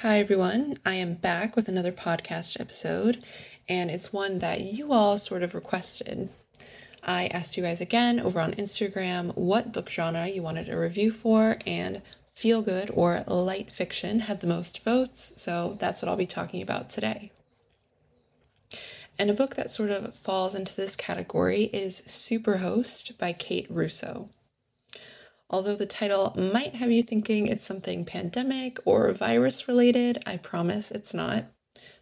Hi, 0.00 0.18
everyone. 0.18 0.76
I 0.84 0.96
am 0.96 1.14
back 1.14 1.56
with 1.56 1.68
another 1.68 1.90
podcast 1.90 2.60
episode, 2.60 3.24
and 3.66 3.90
it's 3.90 4.12
one 4.12 4.40
that 4.40 4.60
you 4.60 4.92
all 4.92 5.16
sort 5.16 5.42
of 5.42 5.54
requested. 5.54 6.28
I 7.02 7.28
asked 7.28 7.56
you 7.56 7.62
guys 7.62 7.80
again 7.80 8.20
over 8.20 8.38
on 8.38 8.52
Instagram 8.52 9.34
what 9.38 9.72
book 9.72 9.88
genre 9.88 10.28
you 10.28 10.42
wanted 10.42 10.68
a 10.68 10.78
review 10.78 11.10
for, 11.10 11.56
and 11.66 12.02
feel 12.34 12.60
good 12.60 12.90
or 12.92 13.24
light 13.26 13.72
fiction 13.72 14.20
had 14.20 14.42
the 14.42 14.46
most 14.46 14.84
votes, 14.84 15.32
so 15.36 15.78
that's 15.80 16.02
what 16.02 16.10
I'll 16.10 16.16
be 16.16 16.26
talking 16.26 16.60
about 16.60 16.90
today. 16.90 17.32
And 19.18 19.30
a 19.30 19.34
book 19.34 19.56
that 19.56 19.70
sort 19.70 19.88
of 19.88 20.14
falls 20.14 20.54
into 20.54 20.76
this 20.76 20.94
category 20.94 21.70
is 21.72 22.02
Superhost 22.02 23.16
by 23.16 23.32
Kate 23.32 23.66
Russo. 23.70 24.28
Although 25.48 25.76
the 25.76 25.86
title 25.86 26.34
might 26.36 26.74
have 26.74 26.90
you 26.90 27.02
thinking 27.02 27.46
it's 27.46 27.64
something 27.64 28.04
pandemic 28.04 28.78
or 28.84 29.12
virus 29.12 29.68
related, 29.68 30.22
I 30.26 30.36
promise 30.38 30.90
it's 30.90 31.14
not. 31.14 31.44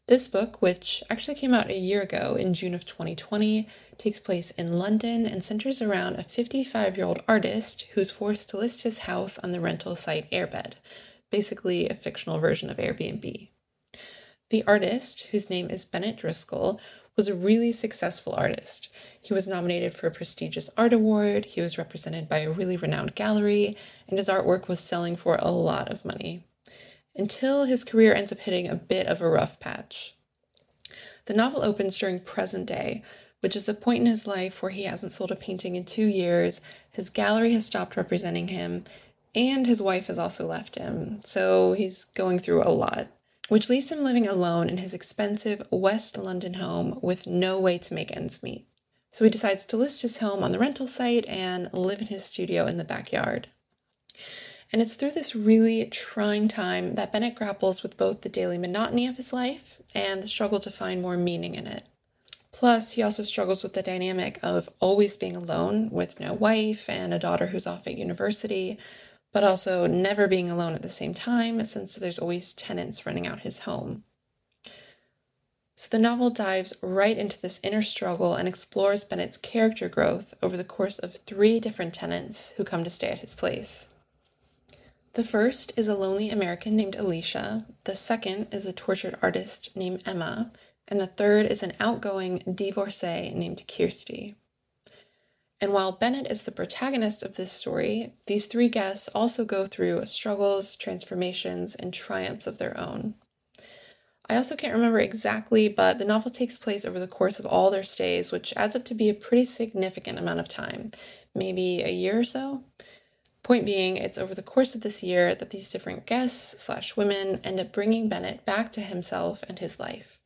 This 0.06 0.28
book, 0.28 0.60
which 0.60 1.02
actually 1.08 1.34
came 1.34 1.54
out 1.54 1.70
a 1.70 1.78
year 1.78 2.02
ago 2.02 2.36
in 2.36 2.52
June 2.52 2.74
of 2.74 2.84
2020, 2.84 3.66
takes 3.96 4.20
place 4.20 4.50
in 4.50 4.78
London 4.78 5.26
and 5.26 5.42
centers 5.42 5.80
around 5.80 6.16
a 6.16 6.22
55 6.22 6.96
year 6.96 7.06
old 7.06 7.22
artist 7.26 7.86
who's 7.94 8.10
forced 8.10 8.50
to 8.50 8.58
list 8.58 8.82
his 8.82 9.00
house 9.00 9.38
on 9.38 9.52
the 9.52 9.60
rental 9.60 9.96
site 9.96 10.30
Airbed, 10.30 10.74
basically 11.30 11.88
a 11.88 11.94
fictional 11.94 12.38
version 12.38 12.68
of 12.68 12.76
Airbnb. 12.76 13.48
The 14.50 14.64
artist, 14.66 15.28
whose 15.30 15.48
name 15.48 15.70
is 15.70 15.86
Bennett 15.86 16.16
Driscoll, 16.16 16.80
was 17.16 17.28
a 17.28 17.34
really 17.34 17.72
successful 17.72 18.34
artist. 18.36 18.88
He 19.20 19.32
was 19.32 19.46
nominated 19.46 19.94
for 19.94 20.06
a 20.06 20.10
prestigious 20.10 20.70
art 20.76 20.92
award, 20.92 21.44
he 21.46 21.60
was 21.60 21.78
represented 21.78 22.28
by 22.28 22.38
a 22.38 22.50
really 22.50 22.76
renowned 22.76 23.14
gallery, 23.14 23.76
and 24.08 24.18
his 24.18 24.28
artwork 24.28 24.68
was 24.68 24.80
selling 24.80 25.16
for 25.16 25.36
a 25.36 25.50
lot 25.50 25.90
of 25.90 26.04
money. 26.04 26.44
Until 27.14 27.64
his 27.64 27.84
career 27.84 28.14
ends 28.14 28.32
up 28.32 28.40
hitting 28.40 28.68
a 28.68 28.74
bit 28.74 29.06
of 29.06 29.20
a 29.20 29.28
rough 29.28 29.60
patch. 29.60 30.14
The 31.26 31.34
novel 31.34 31.62
opens 31.62 31.96
during 31.96 32.20
present 32.20 32.66
day, 32.66 33.02
which 33.40 33.54
is 33.54 33.66
the 33.66 33.74
point 33.74 34.00
in 34.00 34.06
his 34.06 34.26
life 34.26 34.62
where 34.62 34.72
he 34.72 34.84
hasn't 34.84 35.12
sold 35.12 35.30
a 35.30 35.36
painting 35.36 35.76
in 35.76 35.84
two 35.84 36.06
years, 36.06 36.60
his 36.90 37.10
gallery 37.10 37.52
has 37.52 37.66
stopped 37.66 37.96
representing 37.96 38.48
him, 38.48 38.84
and 39.34 39.66
his 39.66 39.82
wife 39.82 40.06
has 40.06 40.18
also 40.18 40.46
left 40.46 40.76
him, 40.76 41.20
so 41.24 41.72
he's 41.72 42.04
going 42.04 42.38
through 42.38 42.62
a 42.62 42.70
lot, 42.70 43.08
which 43.48 43.68
leaves 43.68 43.90
him 43.90 44.02
living 44.02 44.26
alone 44.26 44.68
in 44.68 44.78
his 44.78 44.94
expensive 44.94 45.66
West 45.70 46.16
London 46.16 46.54
home 46.54 46.98
with 47.02 47.26
no 47.26 47.58
way 47.58 47.78
to 47.78 47.94
make 47.94 48.16
ends 48.16 48.42
meet. 48.42 48.66
So 49.12 49.24
he 49.24 49.30
decides 49.30 49.64
to 49.66 49.76
list 49.76 50.02
his 50.02 50.18
home 50.18 50.42
on 50.42 50.50
the 50.50 50.58
rental 50.58 50.86
site 50.86 51.24
and 51.26 51.72
live 51.72 52.00
in 52.00 52.08
his 52.08 52.24
studio 52.24 52.66
in 52.66 52.78
the 52.78 52.84
backyard. 52.84 53.48
And 54.72 54.82
it's 54.82 54.94
through 54.94 55.12
this 55.12 55.36
really 55.36 55.84
trying 55.86 56.48
time 56.48 56.96
that 56.96 57.12
Bennett 57.12 57.36
grapples 57.36 57.82
with 57.82 57.96
both 57.96 58.22
the 58.22 58.28
daily 58.28 58.58
monotony 58.58 59.06
of 59.06 59.16
his 59.16 59.32
life 59.32 59.80
and 59.94 60.20
the 60.20 60.26
struggle 60.26 60.58
to 60.58 60.70
find 60.70 61.00
more 61.00 61.16
meaning 61.16 61.54
in 61.54 61.68
it. 61.68 61.84
Plus, 62.50 62.92
he 62.92 63.02
also 63.02 63.22
struggles 63.22 63.62
with 63.62 63.74
the 63.74 63.82
dynamic 63.82 64.38
of 64.42 64.68
always 64.80 65.16
being 65.16 65.36
alone 65.36 65.90
with 65.90 66.18
no 66.18 66.32
wife 66.32 66.88
and 66.88 67.12
a 67.12 67.18
daughter 67.18 67.46
who's 67.46 67.66
off 67.66 67.86
at 67.86 67.98
university, 67.98 68.78
but 69.34 69.44
also 69.44 69.86
never 69.88 70.28
being 70.28 70.48
alone 70.48 70.74
at 70.74 70.82
the 70.82 70.88
same 70.88 71.12
time 71.12 71.62
since 71.66 71.96
there's 71.96 72.20
always 72.20 72.52
tenants 72.52 73.04
running 73.04 73.26
out 73.26 73.40
his 73.40 73.60
home. 73.60 74.04
So 75.74 75.88
the 75.90 75.98
novel 75.98 76.30
dives 76.30 76.72
right 76.80 77.18
into 77.18 77.42
this 77.42 77.58
inner 77.64 77.82
struggle 77.82 78.36
and 78.36 78.46
explores 78.46 79.02
Bennett's 79.02 79.36
character 79.36 79.88
growth 79.88 80.34
over 80.40 80.56
the 80.56 80.62
course 80.62 81.00
of 81.00 81.16
three 81.16 81.58
different 81.58 81.92
tenants 81.92 82.54
who 82.56 82.64
come 82.64 82.84
to 82.84 82.90
stay 82.90 83.08
at 83.08 83.18
his 83.18 83.34
place. 83.34 83.88
The 85.14 85.24
first 85.24 85.72
is 85.76 85.88
a 85.88 85.96
lonely 85.96 86.30
American 86.30 86.76
named 86.76 86.94
Alicia, 86.94 87.66
the 87.84 87.96
second 87.96 88.46
is 88.52 88.66
a 88.66 88.72
tortured 88.72 89.18
artist 89.20 89.76
named 89.76 90.04
Emma, 90.06 90.52
and 90.86 91.00
the 91.00 91.08
third 91.08 91.46
is 91.46 91.64
an 91.64 91.72
outgoing 91.80 92.38
divorcee 92.54 93.32
named 93.34 93.64
Kirsty. 93.66 94.36
And 95.64 95.72
while 95.72 95.92
Bennett 95.92 96.30
is 96.30 96.42
the 96.42 96.52
protagonist 96.52 97.22
of 97.22 97.36
this 97.36 97.50
story, 97.50 98.12
these 98.26 98.44
three 98.44 98.68
guests 98.68 99.08
also 99.14 99.46
go 99.46 99.66
through 99.66 100.04
struggles, 100.04 100.76
transformations, 100.76 101.74
and 101.74 101.90
triumphs 101.90 102.46
of 102.46 102.58
their 102.58 102.78
own. 102.78 103.14
I 104.28 104.36
also 104.36 104.56
can't 104.56 104.74
remember 104.74 104.98
exactly, 104.98 105.68
but 105.68 105.96
the 105.96 106.04
novel 106.04 106.30
takes 106.30 106.58
place 106.58 106.84
over 106.84 107.00
the 107.00 107.06
course 107.06 107.38
of 107.38 107.46
all 107.46 107.70
their 107.70 107.82
stays, 107.82 108.30
which 108.30 108.52
adds 108.58 108.76
up 108.76 108.84
to 108.84 108.94
be 108.94 109.08
a 109.08 109.14
pretty 109.14 109.46
significant 109.46 110.18
amount 110.18 110.40
of 110.40 110.50
time, 110.50 110.90
maybe 111.34 111.80
a 111.80 111.90
year 111.90 112.20
or 112.20 112.24
so. 112.24 112.64
Point 113.42 113.64
being, 113.64 113.96
it's 113.96 114.18
over 114.18 114.34
the 114.34 114.42
course 114.42 114.74
of 114.74 114.82
this 114.82 115.02
year 115.02 115.34
that 115.34 115.48
these 115.48 115.70
different 115.70 116.04
guests 116.04 116.62
slash 116.62 116.94
women 116.94 117.40
end 117.42 117.58
up 117.58 117.72
bringing 117.72 118.10
Bennett 118.10 118.44
back 118.44 118.70
to 118.72 118.82
himself 118.82 119.42
and 119.48 119.60
his 119.60 119.80
life. 119.80 120.18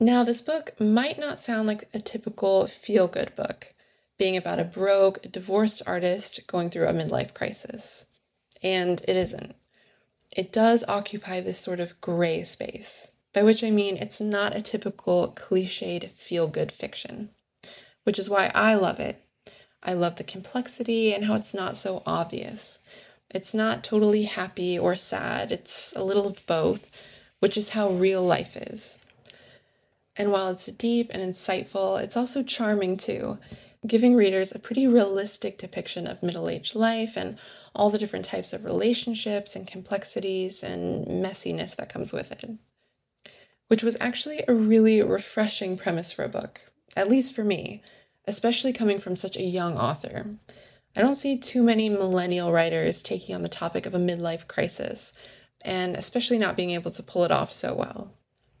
Now, 0.00 0.24
this 0.24 0.40
book 0.40 0.72
might 0.80 1.18
not 1.18 1.38
sound 1.38 1.68
like 1.68 1.84
a 1.92 1.98
typical 1.98 2.66
feel 2.66 3.08
good 3.08 3.34
book, 3.34 3.74
being 4.18 4.36
about 4.36 4.60
a 4.60 4.64
broke, 4.64 5.22
divorced 5.30 5.82
artist 5.86 6.40
going 6.46 6.70
through 6.70 6.88
a 6.88 6.92
midlife 6.92 7.34
crisis. 7.34 8.06
And 8.62 9.00
it 9.08 9.16
isn't. 9.16 9.54
It 10.30 10.52
does 10.52 10.84
occupy 10.88 11.40
this 11.40 11.58
sort 11.58 11.80
of 11.80 12.00
gray 12.00 12.42
space, 12.42 13.12
by 13.34 13.42
which 13.42 13.64
I 13.64 13.70
mean 13.70 13.96
it's 13.96 14.20
not 14.20 14.56
a 14.56 14.62
typical 14.62 15.32
cliched 15.36 16.10
feel 16.12 16.46
good 16.46 16.72
fiction, 16.72 17.30
which 18.04 18.18
is 18.18 18.30
why 18.30 18.50
I 18.54 18.74
love 18.74 19.00
it 19.00 19.22
I 19.82 19.94
love 19.94 20.16
the 20.16 20.24
complexity 20.24 21.12
and 21.12 21.24
how 21.24 21.34
it's 21.34 21.54
not 21.54 21.76
so 21.76 22.02
obvious. 22.06 22.78
It's 23.30 23.52
not 23.52 23.82
totally 23.82 24.24
happy 24.24 24.78
or 24.78 24.94
sad, 24.94 25.50
it's 25.50 25.92
a 25.96 26.04
little 26.04 26.26
of 26.26 26.46
both, 26.46 26.90
which 27.40 27.56
is 27.56 27.70
how 27.70 27.88
real 27.88 28.22
life 28.22 28.56
is. 28.56 28.98
And 30.14 30.30
while 30.30 30.50
it's 30.50 30.66
deep 30.66 31.10
and 31.12 31.22
insightful, 31.22 32.00
it's 32.00 32.16
also 32.16 32.42
charming 32.42 32.96
too, 32.96 33.38
giving 33.86 34.14
readers 34.14 34.52
a 34.52 34.58
pretty 34.58 34.86
realistic 34.86 35.58
depiction 35.58 36.06
of 36.06 36.22
middle 36.22 36.48
aged 36.48 36.74
life 36.74 37.16
and 37.16 37.38
all 37.74 37.90
the 37.90 37.98
different 37.98 38.24
types 38.24 38.52
of 38.52 38.64
relationships 38.64 39.56
and 39.56 39.66
complexities 39.66 40.62
and 40.62 41.06
messiness 41.06 41.74
that 41.76 41.88
comes 41.88 42.12
with 42.12 42.30
it. 42.32 42.50
Which 43.68 43.82
was 43.82 43.96
actually 44.00 44.42
a 44.46 44.54
really 44.54 45.02
refreshing 45.02 45.76
premise 45.76 46.12
for 46.12 46.24
a 46.24 46.28
book, 46.28 46.60
at 46.96 47.08
least 47.08 47.34
for 47.34 47.42
me 47.42 47.82
especially 48.26 48.72
coming 48.72 49.00
from 49.00 49.16
such 49.16 49.36
a 49.36 49.42
young 49.42 49.76
author. 49.76 50.36
I 50.94 51.00
don't 51.00 51.16
see 51.16 51.36
too 51.36 51.62
many 51.62 51.88
millennial 51.88 52.52
writers 52.52 53.02
taking 53.02 53.34
on 53.34 53.42
the 53.42 53.48
topic 53.48 53.86
of 53.86 53.94
a 53.94 53.98
midlife 53.98 54.46
crisis, 54.46 55.12
and 55.64 55.96
especially 55.96 56.38
not 56.38 56.56
being 56.56 56.70
able 56.70 56.90
to 56.90 57.02
pull 57.02 57.24
it 57.24 57.32
off 57.32 57.52
so 57.52 57.74
well. 57.74 58.12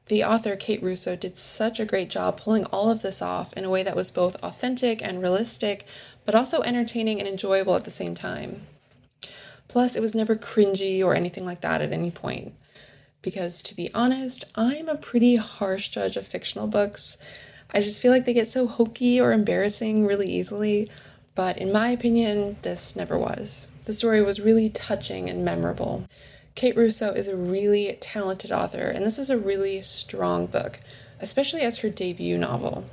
The 0.06 0.24
author, 0.24 0.56
Kate 0.56 0.82
Russo, 0.82 1.14
did 1.14 1.38
such 1.38 1.78
a 1.78 1.84
great 1.84 2.10
job 2.10 2.40
pulling 2.40 2.64
all 2.66 2.90
of 2.90 3.02
this 3.02 3.22
off 3.22 3.52
in 3.52 3.64
a 3.64 3.70
way 3.70 3.82
that 3.82 3.96
was 3.96 4.10
both 4.10 4.42
authentic 4.42 5.00
and 5.02 5.22
realistic, 5.22 5.86
but 6.24 6.34
also 6.34 6.62
entertaining 6.62 7.20
and 7.20 7.28
enjoyable 7.28 7.76
at 7.76 7.84
the 7.84 7.90
same 7.90 8.14
time. 8.14 8.62
Plus, 9.68 9.96
it 9.96 10.02
was 10.02 10.14
never 10.14 10.36
cringy 10.36 11.02
or 11.02 11.14
anything 11.14 11.46
like 11.46 11.60
that 11.60 11.80
at 11.80 11.92
any 11.92 12.10
point. 12.10 12.52
Because 13.22 13.62
to 13.62 13.76
be 13.76 13.94
honest, 13.94 14.44
I'm 14.56 14.88
a 14.88 14.96
pretty 14.96 15.36
harsh 15.36 15.88
judge 15.88 16.16
of 16.16 16.26
fictional 16.26 16.66
books. 16.66 17.16
I 17.72 17.80
just 17.80 18.02
feel 18.02 18.10
like 18.10 18.26
they 18.26 18.34
get 18.34 18.50
so 18.50 18.66
hokey 18.66 19.20
or 19.20 19.32
embarrassing 19.32 20.04
really 20.04 20.26
easily, 20.26 20.90
but 21.34 21.56
in 21.56 21.72
my 21.72 21.88
opinion, 21.88 22.56
this 22.62 22.96
never 22.96 23.16
was. 23.16 23.68
The 23.84 23.94
story 23.94 24.20
was 24.20 24.40
really 24.40 24.68
touching 24.68 25.30
and 25.30 25.44
memorable. 25.44 26.06
Kate 26.54 26.76
Russo 26.76 27.12
is 27.12 27.28
a 27.28 27.36
really 27.36 27.96
talented 28.00 28.52
author, 28.52 28.88
and 28.88 29.04
this 29.04 29.18
is 29.18 29.30
a 29.30 29.38
really 29.38 29.80
strong 29.82 30.46
book, 30.46 30.80
especially 31.20 31.62
as 31.62 31.78
her 31.78 31.88
debut 31.88 32.36
novel. 32.36 32.84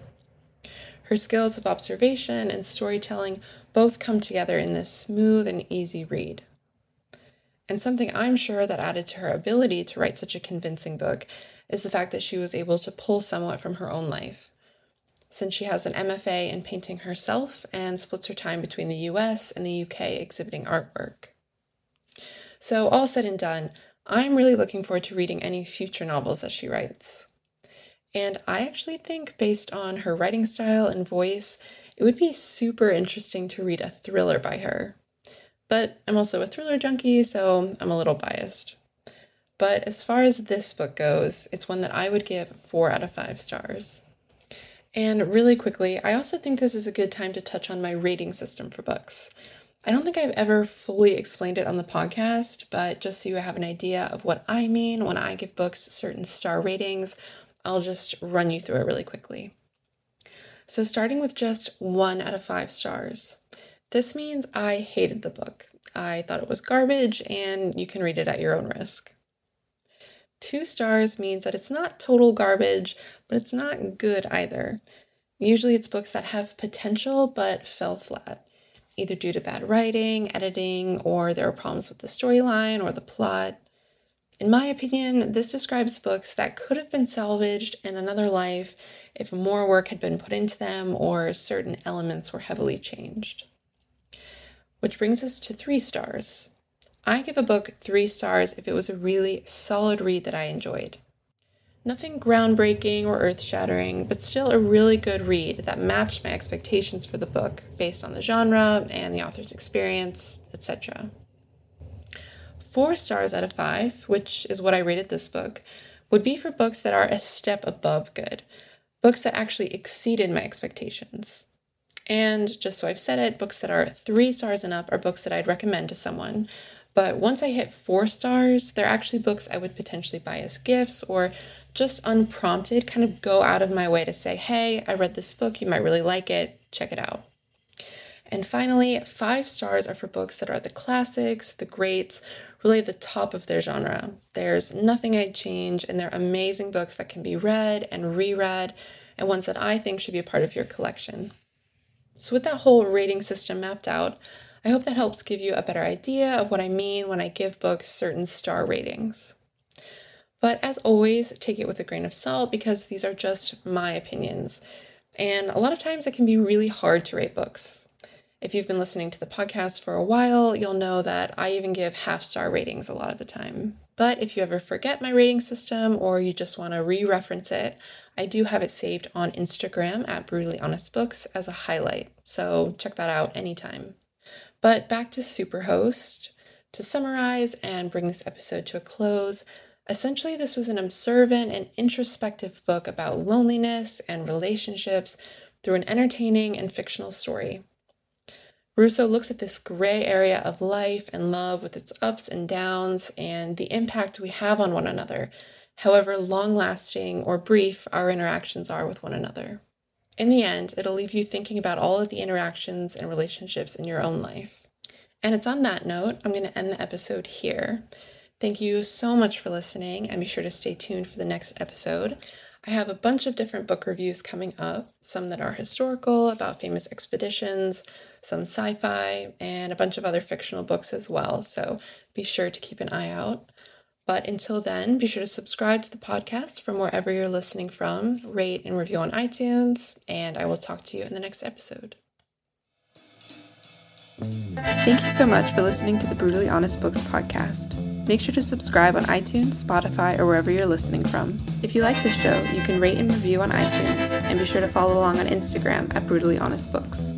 Her 1.03 1.17
skills 1.17 1.57
of 1.57 1.65
observation 1.65 2.51
and 2.51 2.65
storytelling 2.65 3.41
both 3.73 3.99
come 3.99 4.19
together 4.19 4.57
in 4.57 4.73
this 4.73 4.91
smooth 4.91 5.47
and 5.47 5.65
easy 5.69 6.05
read. 6.05 6.43
And 7.67 7.81
something 7.81 8.15
I'm 8.15 8.35
sure 8.35 8.65
that 8.65 8.79
added 8.79 9.07
to 9.07 9.19
her 9.19 9.29
ability 9.29 9.83
to 9.85 9.99
write 9.99 10.17
such 10.17 10.35
a 10.35 10.39
convincing 10.39 10.97
book 10.97 11.27
is 11.69 11.83
the 11.83 11.89
fact 11.89 12.11
that 12.11 12.23
she 12.23 12.37
was 12.37 12.55
able 12.55 12.79
to 12.79 12.91
pull 12.91 13.21
somewhat 13.21 13.61
from 13.61 13.75
her 13.75 13.91
own 13.91 14.09
life 14.09 14.51
since 15.29 15.53
she 15.53 15.65
has 15.65 15.85
an 15.85 15.93
MFA 15.93 16.51
in 16.51 16.63
painting 16.63 16.99
herself 16.99 17.65
and 17.71 17.99
splits 17.99 18.27
her 18.27 18.33
time 18.33 18.61
between 18.61 18.89
the 18.89 18.95
US 18.95 19.51
and 19.51 19.65
the 19.65 19.83
UK 19.83 20.01
exhibiting 20.01 20.65
artwork. 20.65 21.29
So, 22.59 22.89
all 22.89 23.07
said 23.07 23.25
and 23.25 23.39
done, 23.39 23.71
I'm 24.05 24.35
really 24.35 24.55
looking 24.55 24.83
forward 24.83 25.03
to 25.05 25.15
reading 25.15 25.41
any 25.41 25.63
future 25.63 26.05
novels 26.05 26.41
that 26.41 26.51
she 26.51 26.67
writes. 26.67 27.27
And 28.13 28.39
I 28.47 28.65
actually 28.65 28.97
think, 28.97 29.37
based 29.37 29.71
on 29.71 29.97
her 29.97 30.15
writing 30.15 30.45
style 30.45 30.87
and 30.87 31.07
voice, 31.07 31.57
it 31.95 32.03
would 32.03 32.17
be 32.17 32.33
super 32.33 32.89
interesting 32.89 33.47
to 33.49 33.63
read 33.63 33.81
a 33.81 33.89
thriller 33.89 34.39
by 34.39 34.57
her. 34.57 34.95
But 35.69 36.01
I'm 36.07 36.17
also 36.17 36.41
a 36.41 36.47
thriller 36.47 36.77
junkie, 36.77 37.23
so 37.23 37.75
I'm 37.79 37.91
a 37.91 37.97
little 37.97 38.15
biased. 38.15 38.75
But 39.59 39.83
as 39.83 40.03
far 40.03 40.23
as 40.23 40.37
this 40.37 40.73
book 40.73 40.95
goes, 40.95 41.47
it's 41.51 41.69
one 41.69 41.81
that 41.81 41.93
I 41.93 42.09
would 42.09 42.25
give 42.25 42.47
four 42.49 42.89
out 42.89 43.03
of 43.03 43.11
five 43.11 43.39
stars. 43.39 44.01
And 44.95 45.31
really 45.31 45.55
quickly, 45.55 46.03
I 46.03 46.13
also 46.13 46.37
think 46.37 46.59
this 46.59 46.73
is 46.73 46.87
a 46.87 46.91
good 46.91 47.11
time 47.11 47.33
to 47.33 47.41
touch 47.41 47.69
on 47.69 47.81
my 47.81 47.91
rating 47.91 48.33
system 48.33 48.71
for 48.71 48.81
books. 48.81 49.29
I 49.85 49.91
don't 49.91 50.03
think 50.03 50.17
I've 50.17 50.31
ever 50.31 50.65
fully 50.65 51.13
explained 51.13 51.57
it 51.57 51.65
on 51.65 51.77
the 51.77 51.85
podcast, 51.85 52.65
but 52.69 52.99
just 52.99 53.21
so 53.21 53.29
you 53.29 53.35
have 53.37 53.55
an 53.55 53.63
idea 53.63 54.09
of 54.11 54.25
what 54.25 54.43
I 54.47 54.67
mean 54.67 55.05
when 55.05 55.15
I 55.15 55.35
give 55.35 55.55
books 55.55 55.79
certain 55.79 56.25
star 56.25 56.59
ratings, 56.59 57.15
I'll 57.63 57.79
just 57.79 58.15
run 58.21 58.51
you 58.51 58.59
through 58.59 58.81
it 58.81 58.85
really 58.85 59.05
quickly. 59.05 59.53
So, 60.67 60.83
starting 60.83 61.19
with 61.21 61.33
just 61.33 61.69
one 61.79 62.19
out 62.19 62.33
of 62.33 62.43
five 62.43 62.69
stars. 62.69 63.37
This 63.91 64.13
means 64.13 64.45
I 64.53 64.77
hated 64.77 65.21
the 65.21 65.29
book. 65.29 65.67
I 65.95 66.23
thought 66.27 66.43
it 66.43 66.49
was 66.49 66.61
garbage, 66.61 67.23
and 67.27 67.73
you 67.79 67.87
can 67.87 68.03
read 68.03 68.17
it 68.17 68.27
at 68.27 68.39
your 68.39 68.55
own 68.55 68.71
risk. 68.77 69.13
Two 70.41 70.65
stars 70.65 71.17
means 71.17 71.45
that 71.45 71.55
it's 71.55 71.71
not 71.71 71.99
total 71.99 72.33
garbage, 72.33 72.95
but 73.27 73.37
it's 73.37 73.53
not 73.53 73.97
good 73.97 74.25
either. 74.27 74.81
Usually, 75.39 75.73
it's 75.73 75.87
books 75.87 76.11
that 76.11 76.25
have 76.25 76.57
potential 76.57 77.27
but 77.27 77.65
fell 77.65 77.95
flat 77.95 78.45
either 78.99 79.15
due 79.15 79.33
to 79.33 79.41
bad 79.41 79.67
writing, 79.67 80.33
editing, 80.35 80.99
or 81.01 81.33
there 81.33 81.47
are 81.47 81.53
problems 81.53 81.89
with 81.89 81.99
the 81.99 82.07
storyline 82.07 82.83
or 82.83 82.91
the 82.91 83.01
plot. 83.01 83.59
In 84.39 84.49
my 84.49 84.65
opinion, 84.65 85.33
this 85.33 85.51
describes 85.51 85.99
books 85.99 86.33
that 86.35 86.55
could 86.55 86.77
have 86.77 86.91
been 86.91 87.05
salvaged 87.05 87.75
in 87.83 87.97
another 87.97 88.29
life 88.29 88.75
if 89.13 89.33
more 89.33 89.67
work 89.67 89.89
had 89.89 89.99
been 89.99 90.17
put 90.17 90.31
into 90.31 90.57
them 90.57 90.95
or 90.95 91.33
certain 91.33 91.77
elements 91.85 92.31
were 92.31 92.39
heavily 92.39 92.77
changed. 92.77 93.45
Which 94.79 94.97
brings 94.97 95.23
us 95.23 95.39
to 95.41 95.53
three 95.53 95.79
stars. 95.79 96.49
I 97.05 97.21
give 97.21 97.37
a 97.37 97.43
book 97.43 97.73
three 97.81 98.07
stars 98.07 98.53
if 98.53 98.67
it 98.67 98.73
was 98.73 98.89
a 98.89 98.95
really 98.95 99.43
solid 99.45 99.99
read 99.99 100.23
that 100.23 100.35
I 100.35 100.43
enjoyed. 100.43 100.99
Nothing 101.85 102.19
groundbreaking 102.19 103.05
or 103.05 103.19
earth 103.19 103.39
shattering, 103.39 104.05
but 104.05 104.21
still 104.21 104.51
a 104.51 104.59
really 104.59 104.97
good 104.97 105.27
read 105.27 105.59
that 105.59 105.79
matched 105.79 106.23
my 106.23 106.31
expectations 106.31 107.05
for 107.05 107.17
the 107.17 107.25
book 107.25 107.63
based 107.77 108.03
on 108.03 108.13
the 108.13 108.21
genre 108.21 108.85
and 108.91 109.15
the 109.15 109.23
author's 109.23 109.51
experience, 109.51 110.39
etc. 110.53 111.09
Four 112.69 112.95
stars 112.95 113.33
out 113.33 113.43
of 113.43 113.53
five, 113.53 114.03
which 114.03 114.45
is 114.49 114.61
what 114.61 114.73
I 114.73 114.79
rated 114.79 115.09
this 115.09 115.27
book, 115.27 115.63
would 116.11 116.23
be 116.23 116.37
for 116.37 116.51
books 116.51 116.79
that 116.79 116.93
are 116.93 117.05
a 117.05 117.17
step 117.17 117.65
above 117.65 118.13
good, 118.13 118.43
books 119.01 119.21
that 119.21 119.35
actually 119.35 119.73
exceeded 119.73 120.29
my 120.29 120.43
expectations. 120.43 121.47
And 122.07 122.59
just 122.59 122.79
so 122.79 122.87
I've 122.87 122.99
said 122.99 123.19
it, 123.19 123.37
books 123.37 123.59
that 123.59 123.69
are 123.69 123.89
three 123.89 124.31
stars 124.31 124.63
and 124.63 124.73
up 124.73 124.91
are 124.91 124.97
books 124.97 125.23
that 125.23 125.33
I'd 125.33 125.47
recommend 125.47 125.89
to 125.89 125.95
someone. 125.95 126.47
But 126.99 127.15
once 127.15 127.41
I 127.41 127.51
hit 127.51 127.71
four 127.71 128.07
stars, 128.07 128.73
they're 128.73 128.85
actually 128.85 129.19
books 129.19 129.47
I 129.49 129.57
would 129.57 129.73
potentially 129.73 130.19
buy 130.19 130.39
as 130.39 130.57
gifts 130.57 131.01
or 131.03 131.31
just 131.73 132.01
unprompted 132.03 132.87
kind 132.87 133.05
of 133.05 133.21
go 133.21 133.41
out 133.41 133.61
of 133.61 133.71
my 133.71 133.87
way 133.87 134.03
to 134.03 134.11
say, 134.11 134.35
hey, 134.35 134.83
I 134.85 134.95
read 134.95 135.15
this 135.15 135.33
book, 135.33 135.61
you 135.61 135.69
might 135.69 135.81
really 135.81 136.01
like 136.01 136.29
it, 136.29 136.59
check 136.71 136.91
it 136.91 136.99
out. 136.99 137.23
And 138.25 138.45
finally, 138.45 138.99
five 138.99 139.47
stars 139.47 139.87
are 139.87 139.95
for 139.95 140.07
books 140.07 140.35
that 140.41 140.49
are 140.49 140.59
the 140.59 140.69
classics, 140.69 141.53
the 141.53 141.63
greats, 141.63 142.21
really 142.63 142.81
the 142.81 142.91
top 142.91 143.33
of 143.33 143.47
their 143.47 143.61
genre. 143.61 144.11
There's 144.33 144.73
nothing 144.73 145.15
I'd 145.15 145.33
change, 145.33 145.85
and 145.87 145.97
they're 145.97 146.09
amazing 146.11 146.69
books 146.69 146.95
that 146.95 147.07
can 147.07 147.23
be 147.23 147.37
read 147.37 147.87
and 147.93 148.17
reread, 148.17 148.73
and 149.17 149.29
ones 149.29 149.45
that 149.45 149.57
I 149.57 149.77
think 149.77 150.01
should 150.01 150.11
be 150.11 150.19
a 150.19 150.23
part 150.23 150.43
of 150.43 150.53
your 150.53 150.65
collection. 150.65 151.31
So, 152.17 152.35
with 152.35 152.43
that 152.43 152.63
whole 152.63 152.85
rating 152.85 153.21
system 153.21 153.61
mapped 153.61 153.87
out, 153.87 154.19
I 154.63 154.69
hope 154.69 154.85
that 154.85 154.95
helps 154.95 155.21
give 155.21 155.39
you 155.39 155.53
a 155.53 155.61
better 155.61 155.83
idea 155.83 156.33
of 156.35 156.51
what 156.51 156.61
I 156.61 156.69
mean 156.69 157.07
when 157.07 157.21
I 157.21 157.27
give 157.27 157.59
books 157.59 157.89
certain 157.89 158.25
star 158.25 158.65
ratings. 158.65 159.35
But 160.41 160.59
as 160.63 160.77
always, 160.79 161.33
take 161.39 161.59
it 161.59 161.67
with 161.67 161.79
a 161.79 161.83
grain 161.83 162.05
of 162.05 162.13
salt 162.13 162.51
because 162.51 162.85
these 162.85 163.03
are 163.03 163.13
just 163.13 163.65
my 163.65 163.91
opinions. 163.91 164.61
And 165.17 165.49
a 165.49 165.59
lot 165.59 165.73
of 165.73 165.79
times 165.79 166.07
it 166.07 166.13
can 166.13 166.25
be 166.25 166.37
really 166.37 166.69
hard 166.69 167.05
to 167.05 167.15
rate 167.15 167.35
books. 167.35 167.87
If 168.41 168.55
you've 168.55 168.67
been 168.67 168.79
listening 168.79 169.11
to 169.11 169.19
the 169.19 169.25
podcast 169.25 169.81
for 169.81 169.95
a 169.95 170.03
while, 170.03 170.55
you'll 170.55 170.73
know 170.73 171.01
that 171.01 171.33
I 171.37 171.51
even 171.51 171.73
give 171.73 172.03
half 172.03 172.23
star 172.23 172.49
ratings 172.49 172.87
a 172.87 172.93
lot 172.93 173.11
of 173.11 173.17
the 173.17 173.25
time. 173.25 173.77
But 173.97 174.23
if 174.23 174.37
you 174.37 174.43
ever 174.43 174.61
forget 174.61 175.01
my 175.01 175.09
rating 175.09 175.41
system 175.41 175.97
or 175.99 176.21
you 176.21 176.31
just 176.31 176.57
want 176.57 176.73
to 176.73 176.81
re 176.81 177.03
reference 177.03 177.51
it, 177.51 177.77
I 178.17 178.25
do 178.25 178.45
have 178.45 178.63
it 178.63 178.71
saved 178.71 179.07
on 179.13 179.31
Instagram 179.31 180.07
at 180.07 180.25
Brutally 180.25 180.57
Honest 180.57 180.93
Books 180.93 181.25
as 181.35 181.49
a 181.49 181.67
highlight. 181.67 182.09
So 182.23 182.75
check 182.77 182.95
that 182.95 183.09
out 183.09 183.35
anytime. 183.35 183.95
But 184.61 184.89
back 184.89 185.11
to 185.11 185.21
Superhost. 185.21 186.29
To 186.73 186.83
summarize 186.83 187.55
and 187.55 187.89
bring 187.89 188.07
this 188.07 188.25
episode 188.27 188.65
to 188.67 188.77
a 188.77 188.81
close, 188.81 189.43
Essentially, 189.89 190.35
this 190.35 190.55
was 190.55 190.69
an 190.69 190.77
observant 190.77 191.51
and 191.51 191.67
introspective 191.75 192.61
book 192.67 192.87
about 192.87 193.17
loneliness 193.17 194.01
and 194.07 194.29
relationships 194.29 195.17
through 195.63 195.73
an 195.73 195.89
entertaining 195.89 196.55
and 196.55 196.71
fictional 196.71 197.11
story. 197.11 197.61
Russo 198.77 199.07
looks 199.07 199.31
at 199.31 199.39
this 199.39 199.57
gray 199.57 200.05
area 200.05 200.39
of 200.41 200.61
life 200.61 201.09
and 201.11 201.31
love 201.31 201.63
with 201.63 201.75
its 201.75 201.91
ups 202.03 202.27
and 202.27 202.47
downs 202.47 203.11
and 203.17 203.57
the 203.57 203.73
impact 203.73 204.19
we 204.19 204.29
have 204.29 204.61
on 204.61 204.73
one 204.73 204.85
another, 204.85 205.31
however 205.77 206.15
long 206.17 206.55
lasting 206.55 207.23
or 207.23 207.39
brief 207.39 207.87
our 207.91 208.11
interactions 208.11 208.69
are 208.69 208.85
with 208.87 209.01
one 209.01 209.13
another. 209.13 209.59
In 210.19 210.29
the 210.29 210.43
end, 210.43 210.73
it'll 210.77 210.95
leave 210.95 211.13
you 211.13 211.23
thinking 211.23 211.57
about 211.57 211.79
all 211.79 212.01
of 212.01 212.09
the 212.09 212.19
interactions 212.19 212.93
and 212.93 213.07
relationships 213.07 213.73
in 213.73 213.85
your 213.85 214.03
own 214.03 214.21
life. 214.21 214.67
And 215.23 215.33
it's 215.33 215.47
on 215.47 215.61
that 215.63 215.85
note, 215.85 216.19
I'm 216.25 216.31
going 216.31 216.43
to 216.43 216.57
end 216.59 216.71
the 216.71 216.81
episode 216.81 217.25
here. 217.27 217.85
Thank 218.41 218.59
you 218.59 218.83
so 218.83 219.15
much 219.15 219.39
for 219.39 219.49
listening, 219.49 220.09
and 220.09 220.19
be 220.19 220.27
sure 220.27 220.43
to 220.43 220.51
stay 220.51 220.75
tuned 220.75 221.07
for 221.07 221.17
the 221.17 221.23
next 221.23 221.53
episode. 221.61 222.17
I 222.67 222.71
have 222.71 222.89
a 222.89 222.93
bunch 222.93 223.27
of 223.27 223.37
different 223.37 223.67
book 223.67 223.85
reviews 223.85 224.21
coming 224.21 224.53
up, 224.59 224.89
some 224.99 225.29
that 225.29 225.39
are 225.39 225.53
historical 225.53 226.29
about 226.29 226.59
famous 226.59 226.87
expeditions, 226.91 227.83
some 228.21 228.41
sci 228.41 228.73
fi, 228.73 229.33
and 229.39 229.71
a 229.71 229.77
bunch 229.77 229.97
of 229.97 230.03
other 230.03 230.19
fictional 230.19 230.65
books 230.65 230.91
as 230.91 231.09
well. 231.09 231.43
So 231.43 231.77
be 232.13 232.23
sure 232.23 232.49
to 232.49 232.59
keep 232.59 232.81
an 232.81 232.89
eye 232.89 233.09
out. 233.09 233.49
But 234.09 234.27
until 234.27 234.59
then, 234.59 234.97
be 234.97 235.05
sure 235.05 235.21
to 235.21 235.27
subscribe 235.27 235.83
to 235.83 235.91
the 235.91 235.99
podcast 235.99 236.61
from 236.61 236.79
wherever 236.79 237.11
you're 237.11 237.29
listening 237.29 237.69
from, 237.69 238.17
rate 238.25 238.65
and 238.65 238.75
review 238.75 238.97
on 238.97 239.11
iTunes, 239.11 239.99
and 240.07 240.35
I 240.35 240.45
will 240.45 240.57
talk 240.57 240.81
to 240.85 240.97
you 240.97 241.03
in 241.03 241.13
the 241.13 241.19
next 241.19 241.43
episode. 241.43 241.95
Thank 244.19 245.03
you 245.03 245.09
so 245.11 245.27
much 245.27 245.51
for 245.51 245.61
listening 245.61 245.99
to 245.99 246.07
the 246.07 246.15
Brutally 246.15 246.49
Honest 246.49 246.81
Books 246.81 246.97
podcast. 247.01 247.77
Make 248.07 248.19
sure 248.19 248.33
to 248.33 248.41
subscribe 248.41 248.95
on 248.95 249.03
iTunes, 249.03 249.63
Spotify, 249.63 250.17
or 250.17 250.25
wherever 250.25 250.49
you're 250.49 250.65
listening 250.65 251.03
from. 251.05 251.37
If 251.61 251.75
you 251.75 251.83
like 251.83 252.01
this 252.01 252.19
show, 252.19 252.41
you 252.51 252.63
can 252.63 252.81
rate 252.81 252.97
and 252.97 253.11
review 253.11 253.43
on 253.43 253.51
iTunes, 253.51 254.09
and 254.09 254.39
be 254.39 254.45
sure 254.45 254.59
to 254.59 254.67
follow 254.67 254.97
along 254.97 255.19
on 255.19 255.27
Instagram 255.27 255.93
at 255.93 256.07
Brutally 256.07 256.39
Honest 256.39 256.71
Books. 256.71 257.13